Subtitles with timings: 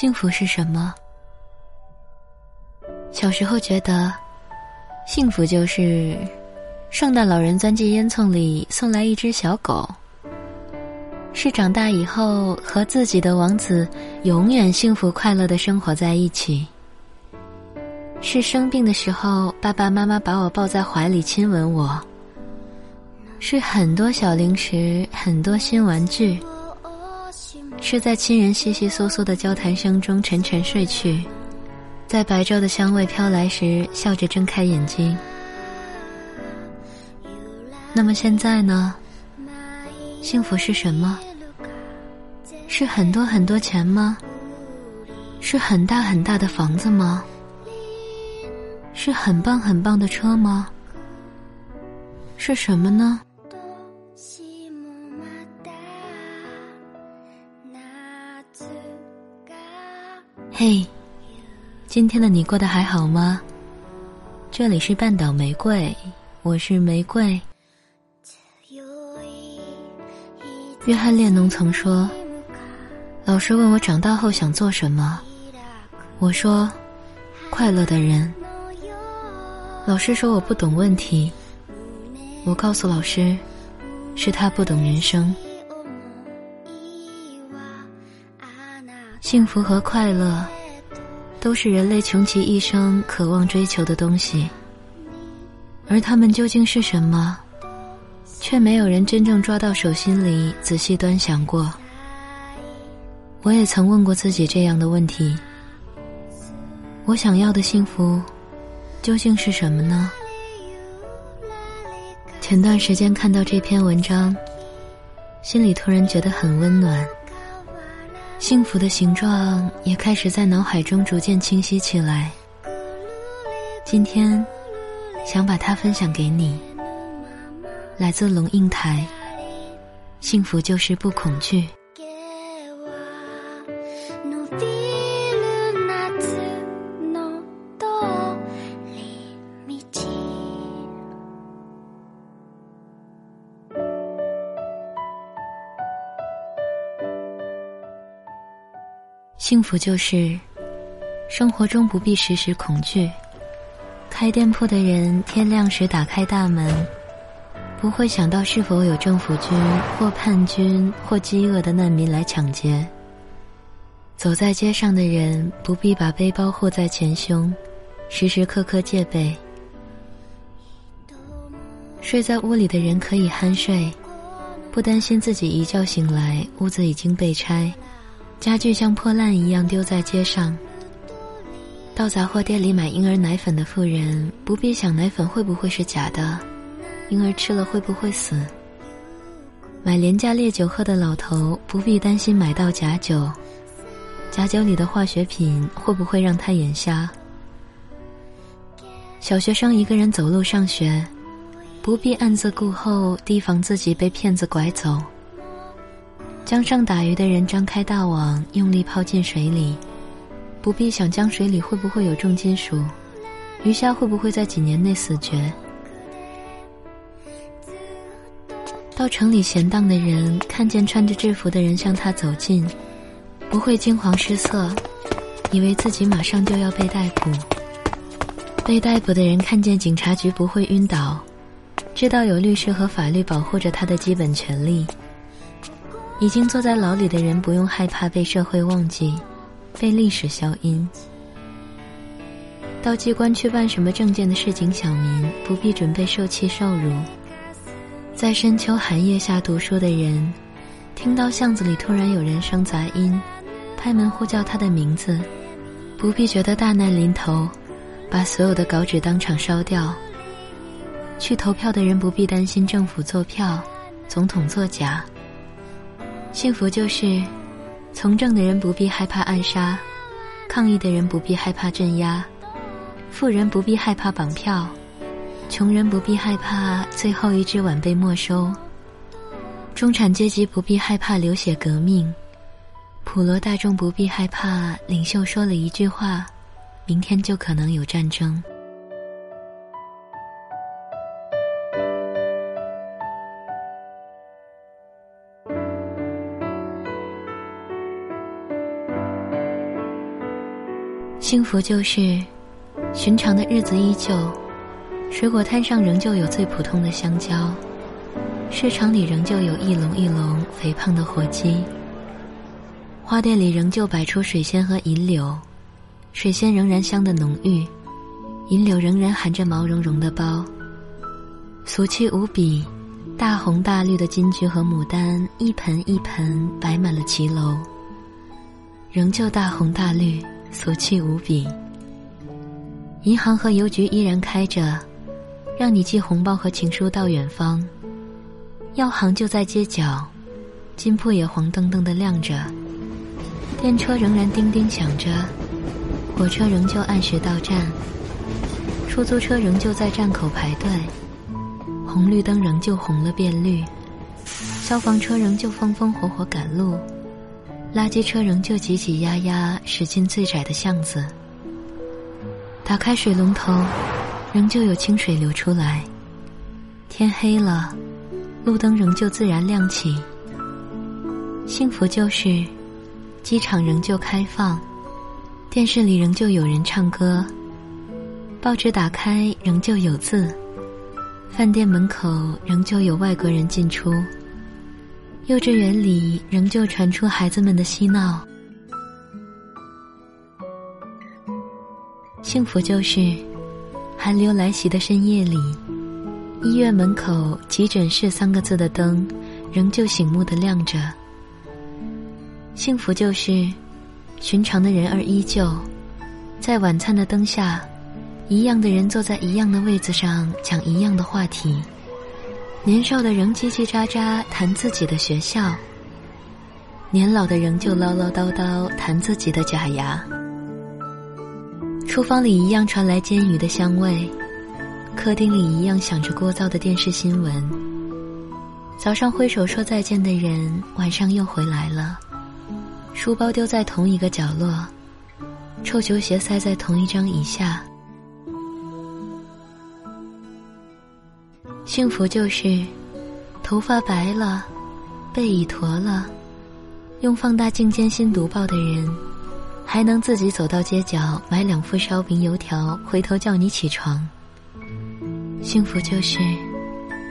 [0.00, 0.94] 幸福是什么？
[3.10, 4.14] 小时候觉得，
[5.08, 6.16] 幸福就是
[6.88, 9.84] 圣诞老人钻进烟囱里送来一只小狗；
[11.32, 13.88] 是长大以后和自己的王子
[14.22, 16.64] 永远幸福快乐的生活在一起；
[18.20, 22.00] 是生病的时候爸爸妈妈把我抱在怀里亲吻我；
[23.40, 26.38] 是很多小零食，很多新玩具。
[27.80, 31.24] 是在亲人悉悉嗦嗦的交谈声中沉沉睡去，
[32.06, 35.16] 在白昼的香味飘来时笑着睁开眼睛。
[37.94, 38.94] 那么现在呢？
[40.20, 41.18] 幸福是什么？
[42.66, 44.18] 是很多很多钱吗？
[45.40, 47.24] 是很大很大的房子吗？
[48.92, 50.68] 是很棒很棒的车吗？
[52.36, 53.20] 是什么呢？
[60.60, 60.84] 嘿，
[61.86, 63.40] 今天的你过得还好吗？
[64.50, 65.96] 这里是半岛玫瑰，
[66.42, 67.40] 我是玫瑰。
[70.86, 72.10] 约翰列侬曾说
[73.24, 75.20] ：“老师问我长大后想做什么，
[76.18, 76.68] 我说
[77.50, 78.34] 快乐的人。”
[79.86, 81.30] 老师说我不懂问题，
[82.44, 83.38] 我告诉老师，
[84.16, 85.32] 是他不懂人生。
[89.28, 90.42] 幸福和快乐，
[91.38, 94.48] 都是人类穷其一生渴望追求的东西。
[95.86, 97.38] 而他们究竟是什么，
[98.40, 101.70] 却没有人真正抓到手心里仔细端详过。
[103.42, 105.36] 我也曾问过自己这样的问题：
[107.04, 108.18] 我想要的幸福，
[109.02, 110.10] 究竟是什么呢？
[112.40, 114.34] 前段时间看到这篇文章，
[115.42, 117.06] 心里突然觉得很温暖。
[118.38, 122.30] 幸福的形状也开始在脑海中逐渐清晰起来。
[123.84, 124.44] 今天，
[125.26, 126.58] 想把它分享给你。
[127.96, 129.04] 来自龙应台，
[130.20, 131.68] 幸福就是不恐惧。
[149.48, 150.38] 幸福就是，
[151.30, 153.10] 生活中不必时时恐惧。
[154.10, 156.86] 开店铺的人天亮时打开大门，
[157.80, 159.58] 不会想到是否有政府军
[159.96, 162.86] 或叛军或饥饿的难民来抢劫。
[164.18, 167.50] 走在街上的人不必把背包护在前胸，
[168.10, 169.34] 时时刻刻戒备。
[172.02, 173.90] 睡在屋里的人可以酣睡，
[174.70, 177.72] 不担心自己一觉醒来屋子已经被拆。
[178.40, 180.56] 家具像破烂一样丢在街上。
[181.94, 186.38] 到杂货店里买婴儿奶粉的妇人不必想奶粉会不会是假的，
[187.08, 188.40] 婴儿吃了会不会死。
[189.82, 193.28] 买廉价烈酒喝的老头不必担心买到假酒，
[194.30, 197.10] 假酒里的化学品会不会让他眼瞎。
[199.18, 201.04] 小学生一个人走路上学，
[201.82, 205.02] 不必暗自顾后提防自己被骗子拐走。
[206.48, 209.76] 江上打鱼的人张开大网，用力抛进水里，
[210.62, 212.82] 不必想江水里会不会有重金属，
[213.64, 215.52] 鱼虾会不会在几年内死绝。
[218.96, 222.66] 到城里闲荡的人看见穿着制服的人向他走近，
[223.50, 224.74] 不会惊慌失色，
[225.50, 227.30] 以为自己马上就要被逮捕。
[228.64, 231.20] 被逮捕的人看见警察局不会晕倒，
[231.94, 234.86] 知道有律师和法律保护着他的基本权利。
[236.20, 239.14] 已经坐在牢里的人不用害怕被社会忘记，
[239.78, 240.86] 被历史消音。
[242.82, 246.92] 到机关去办什么证件的市井小民不必准备受气受辱。
[248.14, 250.32] 在深秋寒夜下读书的人，
[250.96, 253.20] 听到巷子里突然有人声杂音，
[253.76, 255.20] 拍门呼叫他的名字，
[255.96, 257.48] 不必觉得大难临头，
[258.10, 259.94] 把所有的稿纸当场烧掉。
[261.20, 263.60] 去投票的人不必担心政府作票，
[264.08, 265.04] 总统作假。
[266.32, 267.20] 幸福就是，
[267.92, 269.78] 从政的人不必害怕暗杀，
[270.48, 272.24] 抗议的人不必害怕镇压，
[273.10, 274.68] 富人不必害怕绑票，
[275.48, 278.52] 穷人不必害怕最后一只碗被没收，
[279.74, 282.12] 中产阶级不必害怕流血革命，
[283.02, 286.24] 普罗大众不必害怕领袖说了一句话，
[286.86, 288.40] 明天就可能有战争。
[301.28, 302.18] 幸福就是，
[302.94, 304.14] 寻常的日子依旧，
[305.10, 307.52] 水果摊上仍旧有最普通的香蕉，
[308.50, 311.62] 市场里仍旧有一笼一笼肥胖的火鸡，
[313.04, 315.36] 花店里仍旧摆出水仙和银柳，
[316.14, 317.62] 水仙仍然香的浓郁，
[318.48, 320.42] 银柳仍然含着毛茸茸的苞，
[321.66, 322.64] 俗气无比，
[323.18, 327.54] 大红大绿的金桔和牡丹一盆一盆摆满了骑楼，
[328.90, 330.24] 仍旧大红大绿。
[330.50, 331.46] 俗气无比。
[333.04, 334.78] 银行和邮局依然开着，
[335.58, 337.64] 让你寄红包和情书到远方。
[338.74, 340.06] 药行就在街角，
[340.76, 342.38] 金铺也黄澄澄的亮着。
[343.60, 345.08] 电车仍然叮叮响着，
[346.16, 347.66] 火车仍旧按时到站。
[348.88, 350.68] 出租车仍旧在站口排队，
[351.86, 353.64] 红绿灯仍旧红了变绿，
[354.24, 356.76] 消防车仍旧风风火火赶路。
[357.74, 361.04] 垃圾车仍旧挤挤压压驶进最窄的巷子。
[362.64, 363.52] 打开水龙头，
[364.32, 365.84] 仍旧有清水流出来。
[366.88, 367.74] 天黑了，
[368.44, 369.96] 路灯仍旧自然亮起。
[371.46, 372.44] 幸福就是，
[373.22, 374.58] 机场仍旧开放，
[375.50, 377.24] 电视里仍旧有人唱歌，
[378.40, 380.34] 报纸打开仍旧有字，
[381.30, 382.08] 饭店门口
[382.44, 383.92] 仍旧有外国人进出。
[385.28, 388.26] 幼稚园里仍旧传出孩子们的嬉闹。
[392.22, 393.14] 幸福就是，
[393.94, 395.36] 寒流来袭的深夜里，
[396.42, 399.06] 医院门口急诊室三个字的灯
[399.52, 400.78] 仍旧醒目的亮着。
[402.54, 403.46] 幸福就是，
[404.20, 405.46] 寻常的人儿依旧，
[406.40, 407.60] 在晚餐的灯下，
[408.30, 411.54] 一样的人坐在一样的位子上讲一样的话题。
[412.64, 415.54] 年少的仍叽叽喳喳谈自己的学校，
[416.90, 420.04] 年老的仍旧唠唠叨叨谈自己的假牙。
[421.86, 424.10] 厨房里一样传来煎鱼的香味，
[424.94, 427.50] 客厅里一样响着聒噪的电视新闻。
[428.76, 431.98] 早上挥手说再见的人，晚上又回来了，
[432.92, 434.66] 书包丢在同一个角落，
[435.64, 437.62] 臭球鞋塞在同一张椅下。
[441.68, 442.64] 幸福就是，
[443.42, 444.42] 头发白了，
[445.12, 446.06] 背已驼了，
[447.02, 448.88] 用放大镜艰辛读报的人，
[449.66, 454.02] 还能自己走到街角买两副烧饼油条，回头叫你起床。
[455.42, 456.18] 幸福就是，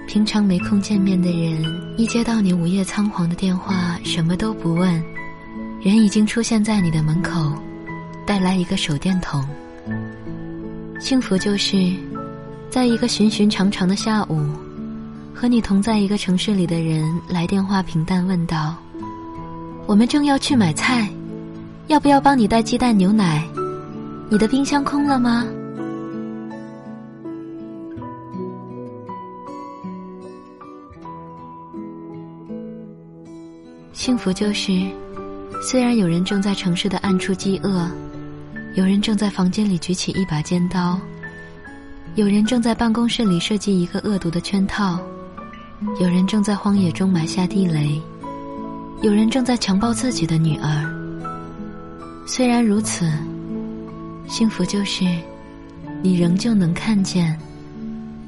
[0.07, 4.91] 平常没空见面的人，一接到你午夜仓皇的电话，什么都不问，
[5.79, 7.53] 人已经出现在你的门口，
[8.25, 9.47] 带来一个手电筒。
[10.99, 11.93] 幸福就是。
[12.77, 14.39] 在一个寻寻常常的下午，
[15.33, 18.75] 和你同在一个城市里的人来电话，平淡问道
[19.89, 21.09] ：“我们正要去买菜，
[21.87, 23.43] 要不要帮你带鸡蛋、牛奶？
[24.29, 25.43] 你的冰箱空了吗？”
[33.91, 34.85] 幸福就是，
[35.63, 37.89] 虽然有人正在城市的暗处饥饿，
[38.75, 40.99] 有人正在房间里举起一把尖刀。
[42.17, 44.99] 有人正在办公室里设计一个恶毒的圈套，
[46.01, 48.01] 有人正在荒野中埋下地雷，
[49.03, 50.91] 有人正在强暴自己的女儿。
[52.25, 53.07] 虽然如此，
[54.27, 55.05] 幸福就是，
[56.01, 57.39] 你仍旧能看见，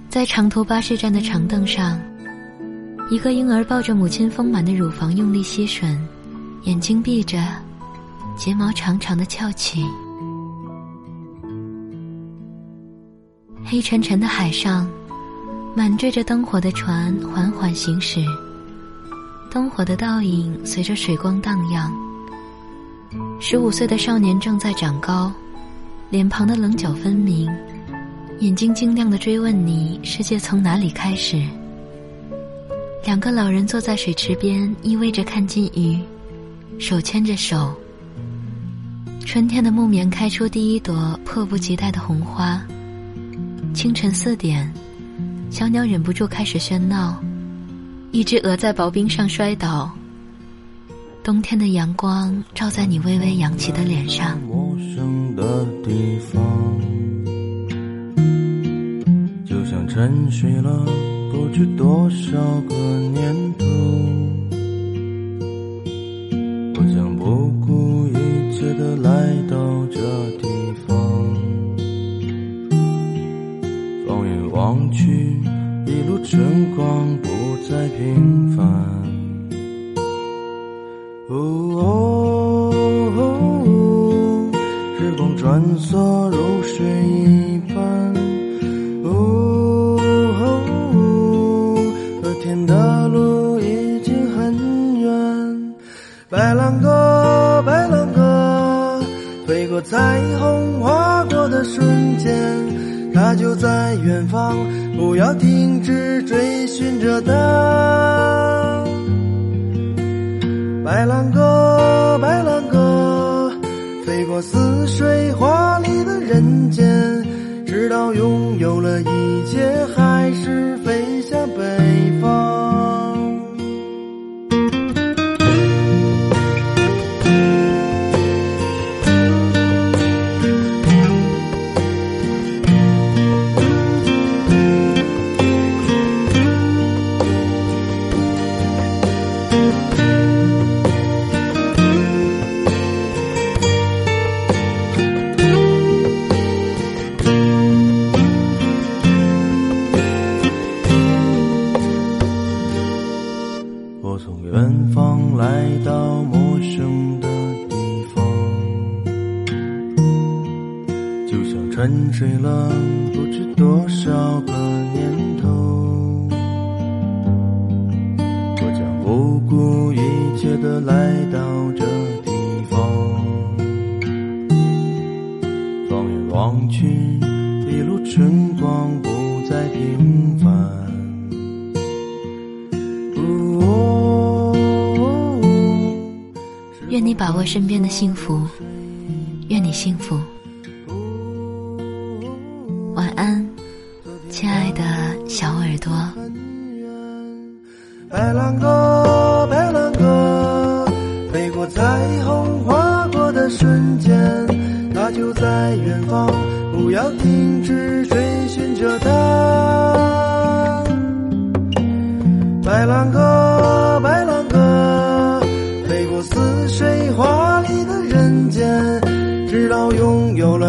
[0.07, 1.99] 在长途巴士站的长凳上，
[3.09, 5.97] 一个婴儿抱着母亲丰满的乳房用力吸吮，
[6.65, 7.43] 眼睛闭着，
[8.37, 9.83] 睫毛长长的翘起。
[13.71, 14.89] 黑沉沉的海上，
[15.75, 18.19] 满缀着灯火的船缓缓行驶。
[19.51, 21.93] 灯火的倒影随着水光荡漾。
[23.39, 25.31] 十五岁的少年正在长高，
[26.09, 27.47] 脸庞的棱角分明，
[28.39, 31.39] 眼睛晶亮的追问你：世界从哪里开始？
[33.05, 35.99] 两个老人坐在水池边，依偎着看金鱼，
[36.79, 37.71] 手牵着手。
[39.23, 42.59] 春天的木棉开出第一朵迫不及待的红花。
[43.73, 44.71] 清晨四点，
[45.49, 47.21] 小鸟忍不住开始喧闹，
[48.11, 49.89] 一只鹅在薄冰上摔倒。
[51.23, 54.39] 冬天的阳光照在你微微扬起的脸上。
[54.41, 56.41] 陌生的地方，
[59.45, 60.85] 就像沉睡了
[61.31, 63.48] 不知多少个年
[85.79, 87.77] 哦，时光转穿梭如水一般。
[89.03, 89.97] 呜，
[92.21, 95.73] 和天的路已经很远。
[96.29, 98.99] 白兰鸽，白兰鸽，
[99.47, 102.35] 飞过彩虹划过的瞬间，
[103.13, 104.57] 它就在远方，
[104.97, 107.31] 不要停止追寻着它。
[110.83, 112.58] 白兰鸽，白兰鸽，飞
[114.41, 116.85] 似水华丽的人间，
[117.65, 119.05] 直到拥有了一
[119.51, 120.77] 切，还是
[154.01, 157.27] 我从远方来到陌生的
[157.67, 157.75] 地
[158.15, 158.23] 方，
[161.27, 162.69] 就像沉睡了
[163.13, 164.53] 不知多少个
[164.93, 165.49] 年头。
[168.55, 169.99] 我将不顾一
[170.37, 171.13] 切的来
[186.99, 188.45] 愿你把握身边的幸福，
[189.47, 190.19] 愿你幸福。
[192.93, 193.49] 晚安，
[194.29, 194.81] 亲爱的
[195.25, 195.93] 小耳朵。
[198.09, 200.85] 白兰鸽，白兰鸽，
[201.31, 201.81] 飞过彩
[202.25, 204.13] 虹划过的瞬间，
[204.93, 206.29] 它就在远方，
[206.73, 208.28] 不要停止追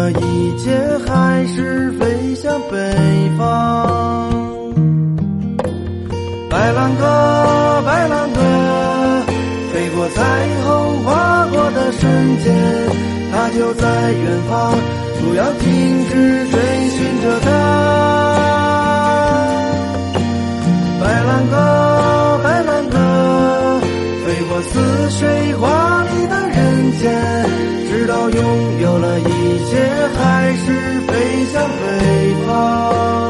[0.09, 0.71] 一切，
[1.05, 2.75] 还是飞向北
[3.37, 4.29] 方。
[6.49, 8.39] 白兰鸽，白兰鸽，
[9.71, 10.23] 飞过彩
[10.65, 12.53] 虹划过的瞬间，
[13.31, 14.73] 它就在远方，
[15.21, 17.47] 不要停止追寻着它。
[20.99, 21.55] 白兰鸽，
[22.43, 22.97] 白兰鸽，
[24.25, 27.01] 飞过似水华丽的人间，
[27.89, 28.39] 直到拥
[28.81, 29.23] 有了一
[29.69, 29.90] 切，
[30.21, 33.20] 还是飞向北方。